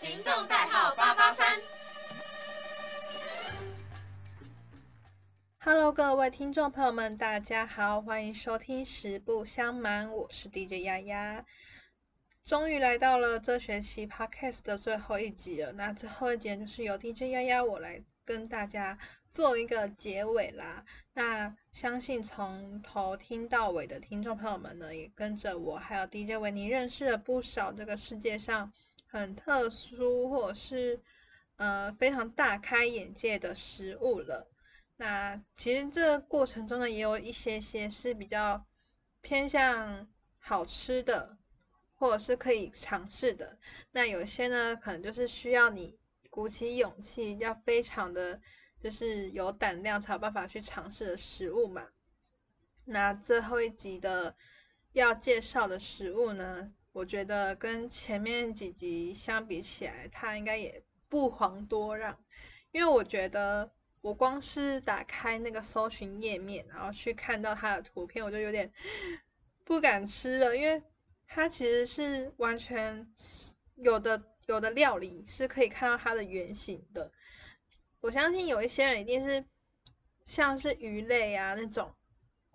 [0.00, 1.60] 行动代号八八三。
[5.58, 11.44] Hello，各位听众朋友们，大家好，欢迎收听《实不相瞒》，我是 DJ 丫丫。
[12.46, 18.98] 终于来到了这学期 Podcast 的最后一集了，那最后一集就是由 DJ 丫丫我来跟大家
[19.30, 20.82] 做一个结尾啦。
[21.12, 28.72] 那相信从头听到尾的听众朋友们呢，也跟着我还有 DJ 维尼认识了不少这个世界上
[29.10, 31.00] 很特殊或者是
[31.56, 34.48] 呃非常大开眼界的食物了。
[34.96, 38.66] 那其实这个过程中呢，也有一些些是比较
[39.20, 41.38] 偏向好吃的，
[41.94, 43.58] 或者是可以尝试的。
[43.90, 48.40] 那有些呢，可能就是需要你鼓起勇气，要非常的
[48.80, 51.88] 就是有胆量才有办法去尝试的食物嘛。
[52.84, 54.36] 那最后一集的
[54.92, 62.18] 要介绍的食物呢，我觉得跟前面几集相比起来，它应该也不遑多让，
[62.72, 63.70] 因为我觉得。
[64.02, 68.72] 我光是打开那个搜寻页面，然后去看到它的图片，我就有点
[69.62, 70.82] 不敢吃了，因为
[71.26, 73.06] 它其实是完全
[73.74, 77.12] 有的有的料理是可以看到它的原型的。
[78.00, 79.44] 我相信有一些人一定是
[80.24, 81.94] 像是鱼类啊那种，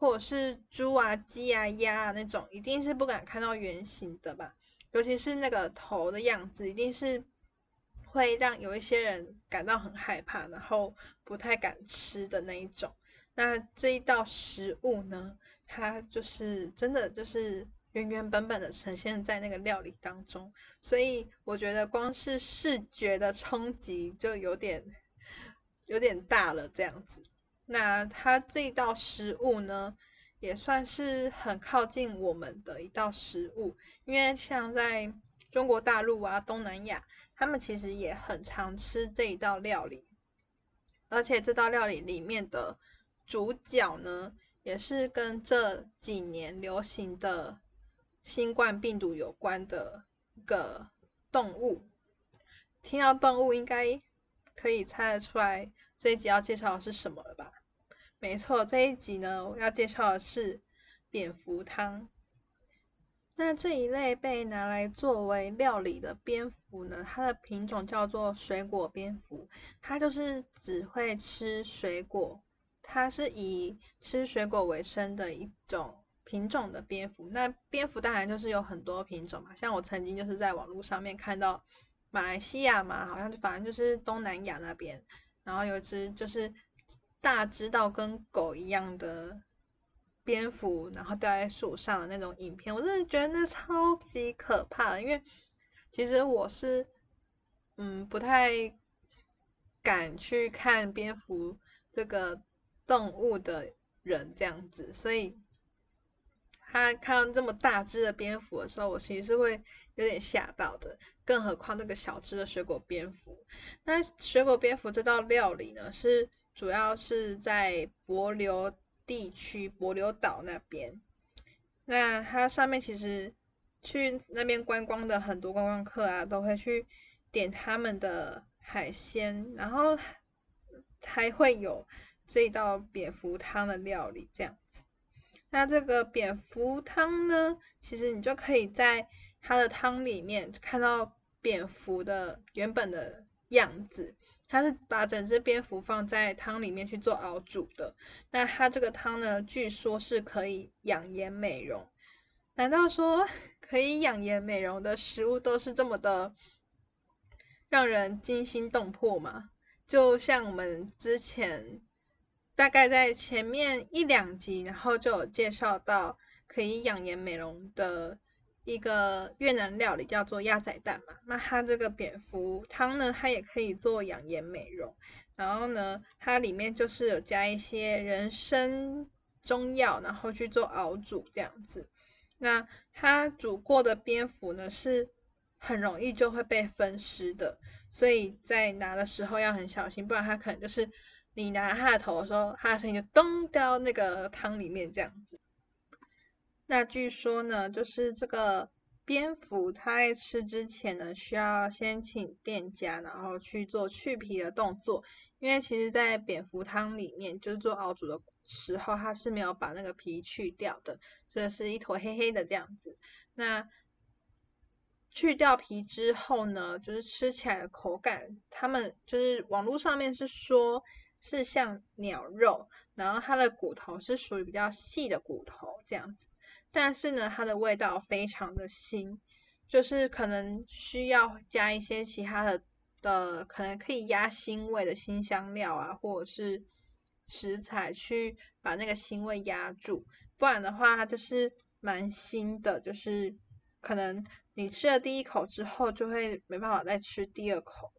[0.06, 4.56] 或者是猪啊、鸡啊、鸭啊那种，一定是不敢看到原形的吧？
[4.92, 7.24] 尤其是那个头的样子，一定是。
[8.08, 12.96] 会让有一些人感到很害怕，然后不太敢吃的那一种。
[13.34, 24.86] 那这一道食物呢，它就是真的就是原原本本的呈现在那个料理当中，所以我觉得光是视觉的冲击就有点
[25.86, 27.22] 有点大了这样子。
[27.66, 29.98] 那它这一道食物呢，
[30.40, 35.14] 也算是很靠近我们的一道食物，因为像在
[35.52, 37.06] 中国大陆啊、东南亚。
[37.38, 40.08] 他们其实也很常吃这一道料理，
[41.10, 42.80] 而且这道料理里面的
[43.26, 47.60] 主角呢，也是跟这几年流行的
[48.24, 50.88] 新冠病毒有关的一个
[51.30, 51.86] 动物。
[52.82, 54.02] 听到动物，应该
[54.56, 55.70] 可以猜得出来
[56.06, 57.52] 这一集要介绍的是什么了吧？
[58.20, 60.62] 没错，这一集呢，我要介绍的是
[61.10, 62.08] 蝙蝠汤。
[63.36, 67.04] 那这一类被拿来作为料理的蝙蝠呢？
[67.04, 69.50] 它的品种叫做水果蝙蝠，
[69.82, 72.44] 它就是只会吃水果，
[72.84, 77.28] 它是以吃水果为生的一种品种的蝙蝠。
[77.32, 81.66] 那蝙蝠当然就是有很多品种嘛，像我曾经就是在网络上面看到
[82.12, 85.04] 马来西亚嘛，好像就反正就是东南亚那边，
[85.46, 86.54] 然后有一只就是
[87.22, 89.40] 大只到跟狗一样的。
[90.24, 95.00] 蝙蝠然后掉在树上的那种影片，我真的觉得那超级可怕。
[95.00, 95.22] 因为
[95.92, 96.88] 其实我是
[97.78, 98.52] 嗯不太
[99.84, 101.56] 敢去看蝙蝠
[101.94, 102.42] 这个
[102.88, 105.38] 动物的人这样子，所以
[106.76, 109.62] 他看到这么大只的蝙蝠的时候，我其实是会
[109.96, 111.00] 有点吓到的。
[111.24, 113.38] 更何况那个小只的水果蝙蝠。
[113.84, 118.74] 那水果蝙蝠这道料理呢，是主要是在柏流。
[119.08, 121.00] 地区帛琉岛那边，
[121.86, 123.32] 那它上面其实
[123.84, 126.88] 去那边观光的很多观光客啊，都会去
[127.32, 129.96] 点他们的海鲜，然后
[131.04, 131.88] 还会有
[132.26, 134.82] 这一道蝙蝠汤的料理这样子。
[135.56, 139.08] 那这个蝙蝠汤呢，其实你就可以在
[139.40, 144.14] 它的汤里面看到蝙蝠的原本的样子。
[144.50, 147.96] 它是把整只蝙蝠放在汤里面去做熬煮的。
[148.32, 151.88] 那它这个汤呢，据说是可以养颜美容。
[152.56, 153.26] 难道说
[153.62, 156.36] 可以养颜美容的食物都是这么的
[157.70, 159.52] 让人惊心动魄吗？
[159.88, 161.80] 就像我们之前
[162.56, 166.18] 大概在前面一两集，然后就有介绍到
[166.48, 168.18] 可以养颜美容的。
[168.68, 174.96] 一个越南料理叫做鸭仔蛋嘛，那它这个蝙蝠汤呢，它也可以做养颜美容。
[175.36, 179.06] 然后呢，它里面就是有加一些人参
[179.44, 181.88] 中药，然后去做熬煮这样子。
[182.40, 185.08] 那它煮过的蝙蝠呢，是
[185.60, 187.60] 很容易就会被分尸的，
[187.92, 190.90] 所以在拿的时候要很小心，不然它可能就是
[191.36, 195.40] 你拿它的头的时候，它的身体就咚掉那个汤里面这样子。
[196.66, 198.72] 那据说呢，就是这个
[199.06, 205.04] 蝙蝠，它在吃之前呢，需要先请店家，然后去做去皮的动作。
[205.40, 210.98] 因为其实，在蝙蝠汤里面，就是做熬煮的时候，它是没有把那个皮去掉的，
[211.32, 212.98] 所以是一坨黑黑的这样子。
[213.36, 213.68] 那
[215.12, 220.84] 去掉皮之后呢，就是吃起来的口感，他们就是网络上面是说
[221.28, 226.28] 是像鸟肉，然后它的骨头是属于比较细的骨头这样子，
[226.72, 229.18] 但是呢，它的味道非常的腥，
[229.68, 232.62] 就是可能需要加一些其他的
[233.02, 236.64] 的，可能可以压腥味的新香料啊，或者是
[237.28, 240.06] 食材去把那个腥味压住，
[240.38, 243.36] 不然的话它就是蛮腥的，就是
[243.82, 244.24] 可能。
[244.58, 247.92] 你吃了第一口之后，就会没办法再吃第二口。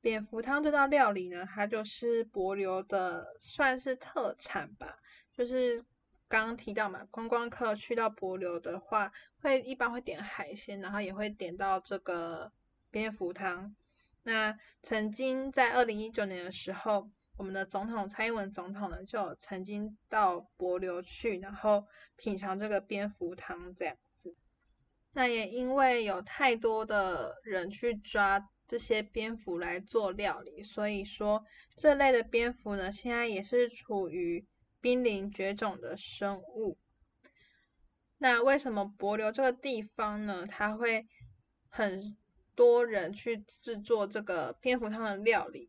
[0.00, 4.98] 蝙蝠汤这道料理呢，它就是柏流的算是特产吧。
[5.32, 5.84] 就是
[6.28, 12.52] 刚刚提到嘛，观光客去到柏流的话，会一般会点海鲜，然后也会点到这个
[12.90, 13.74] 蝙蝠汤。
[14.22, 21.84] 那曾经在二零一九年的时候，我们的总统蔡英文总统呢，就曾经到柏流去，然后
[22.16, 23.96] 品尝这个蝙蝠汤这样。
[25.12, 31.44] 那也因为有太多的人去抓这些蝙蝠来做料理，所以说
[31.76, 34.46] 这类的蝙蝠呢，现在也是处于
[34.80, 36.78] 濒临绝种的生物。
[38.18, 40.46] 那为什么柏流这个地方呢？
[40.46, 41.06] 它会
[41.68, 42.16] 很
[42.54, 45.68] 多人去制作这个蝙蝠汤的料理？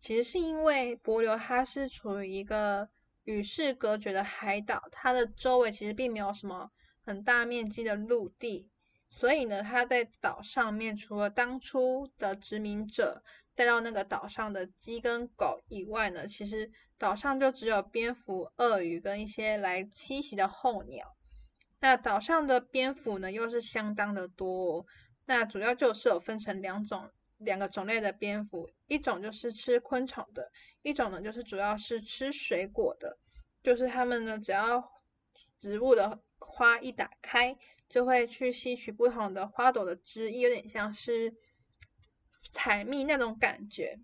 [0.00, 2.88] 其实是因为柏流它是处于一个
[3.24, 6.70] 与世隔绝的海岛，它的周围其实并没有什么
[7.08, 8.68] 很大面积的陆地。
[9.08, 13.24] 所以呢，它在岛上面，除了当初的殖民者
[13.54, 21.16] 带到那个岛上的鸡跟狗以外呢，其实岛上就只有蝙蝠、鳄鱼跟一些来栖息的候鸟。
[21.80, 24.80] 那岛上的蝙蝠呢，又是相当的多。
[24.80, 24.86] 哦
[25.24, 30.50] 那主要就是有分成两种，两个种类的蝙蝠，一种就是吃昆虫的，
[30.82, 33.18] 一种呢就是主要是吃水果的。
[33.62, 34.90] 就是它们呢，只要
[35.60, 37.56] 植物的花一打开。
[37.88, 41.34] 就会去吸取不同的花朵的汁液，有点像是
[42.52, 43.98] 采蜜那种感觉。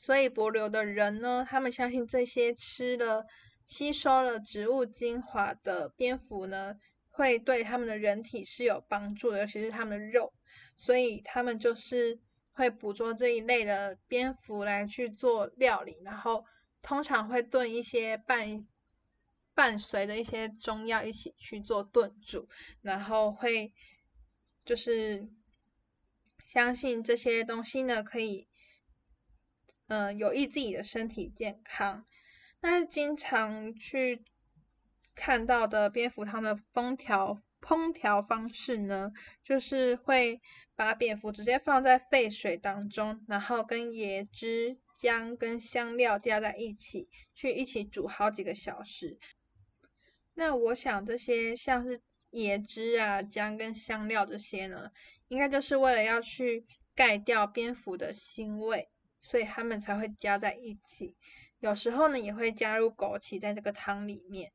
[0.00, 3.26] 所以柏流的人呢，他们相信这些吃了、
[3.66, 6.74] 吸收了植物精华的蝙蝠呢，
[7.10, 10.32] 会对他们的人体是有帮助的，尤其是他们的肉。
[10.78, 12.18] 所以他们就是
[12.54, 16.46] 会捕捉这一类的蝙蝠来去做料理，然后
[16.80, 18.66] 通常会炖一些半。
[19.56, 22.46] 伴随着一些中药一起去做炖煮，
[22.82, 23.72] 然后会
[24.66, 25.28] 就是
[26.44, 28.46] 相信这些东西呢，可以
[29.86, 32.04] 嗯有益自己的身体健康。
[32.60, 34.22] 那经常去
[35.14, 39.10] 看到的蝙蝠汤的烹调烹调方式呢，
[39.42, 40.42] 就是会
[40.74, 49.18] 把蝙蝠直接放在沸水当中，然后跟椰汁、姜跟香料加在一起，去一起煮好几个小时。
[50.38, 51.98] 那我想这些像是
[52.32, 54.90] 椰汁啊、姜跟香料这些呢，
[55.28, 58.90] 应该就是为了要去盖掉蝙蝠的腥味，
[59.22, 61.16] 所以他们才会加在一起。
[61.60, 64.52] 有时候呢，也会加入枸杞在这个汤里面。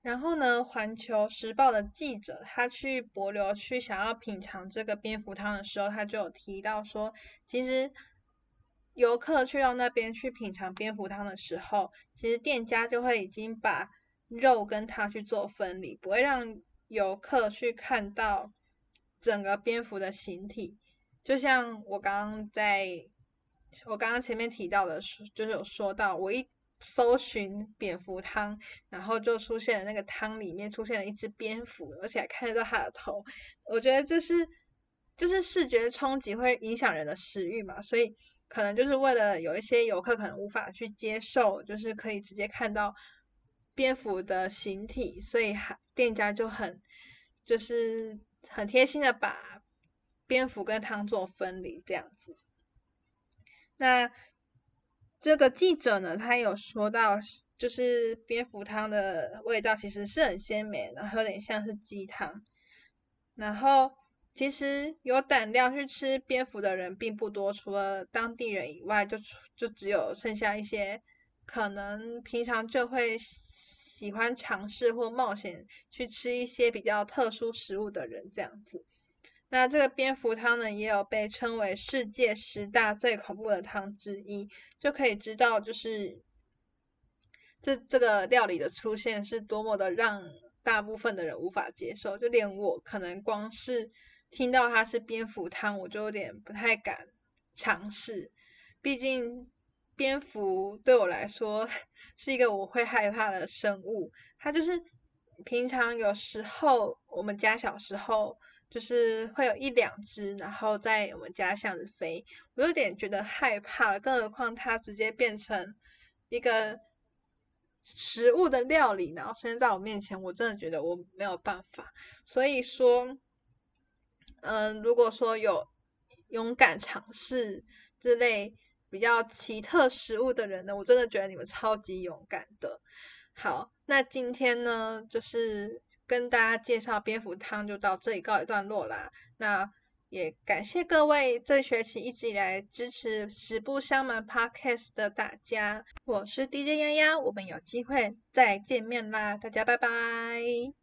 [0.00, 7.14] 然后呢，《环球时报》的记者他去博流去想要品尝这个蝙蝠汤的时候，他就有提到说，
[7.46, 7.92] 其实
[8.94, 13.88] 游客去到那边去品尝蝙蝠汤的时候，其实店家就会已经把
[14.40, 18.50] 肉跟它去做分离，不会让游客去看到
[19.20, 20.78] 整个蝙蝠的形体。
[21.22, 22.88] 就像我刚刚在，
[23.86, 25.00] 我刚刚前面提到的，
[25.34, 26.48] 就是有说到，我一
[26.80, 28.58] 搜寻蝙蝠汤，
[28.88, 33.22] 然后就出现了那个汤里面出现了一只蝙蝠，而且还看得到它的头。
[33.64, 34.48] 我觉得这是
[35.16, 38.16] 就是视觉冲击会影响人的食欲嘛，所以
[38.48, 42.94] 可能就是为了有一些游客可能无法去接受，就是可以直接看到。
[43.74, 45.54] 蝙蝠的形体，所以
[45.94, 46.80] 店家就很
[47.44, 49.62] 就是很贴心的把
[50.26, 52.36] 蝙蝠跟汤做分离这样子。
[53.76, 54.10] 那
[55.20, 57.18] 这个记者呢，他有说到，
[57.56, 62.44] 就是蝙蝠汤的味道其实是很鲜美，然后有点像是鸡汤。
[63.34, 63.92] 然后
[64.34, 69.16] 其实有胆量去吃蝙蝠的人并不多，除了当地人以外，就
[69.56, 71.02] 就只有剩下一些
[71.46, 73.16] 可能平常就会。
[74.02, 78.84] 喜欢尝试或冒险去吃一些比较特殊食物的人，这样子。
[79.48, 84.48] 那这个蝙蝠汤呢，也有被称为世界十大最恐怖的汤之一，
[84.80, 86.20] 就可以知道，就是
[87.62, 90.20] 这这个料理的出现是多么的让
[90.64, 92.18] 大部分的人无法接受。
[92.18, 93.92] 就连我可能光是
[94.32, 97.06] 听到它是蝙蝠汤，我就有点不太敢
[97.54, 98.32] 尝试，
[98.80, 99.48] 毕竟。
[99.96, 101.68] 蝙蝠对我来说
[102.16, 104.82] 是一个我会害怕的生物，它就是
[105.44, 108.36] 平常有时候我们家小时候
[108.70, 114.00] 就是会有一两只，然后在我们家巷子飞，我有点觉得害怕了。
[114.00, 115.74] 更何况它直接变成
[116.30, 116.78] 一个
[117.84, 121.92] 食物的料理，然后出现在我面前，我真的觉得我没有办法。
[122.24, 123.18] 所以说，
[124.40, 125.66] 嗯，如果说有
[126.28, 127.64] 勇敢尝试
[128.00, 128.54] 之类
[128.92, 132.78] 比较奇特食物的人呢，我真的觉得你们超级勇敢的。
[133.32, 139.10] 好，那今天呢，就是跟大家介绍蝙蝠汤就到这里告一段落啦。
[139.38, 139.72] 那
[140.10, 150.74] 也感谢各位这学期一直以来支持十不相瞒 Podcast 的大家，我是 DJ 丫丫，我们有机会再见面啦，大家拜拜。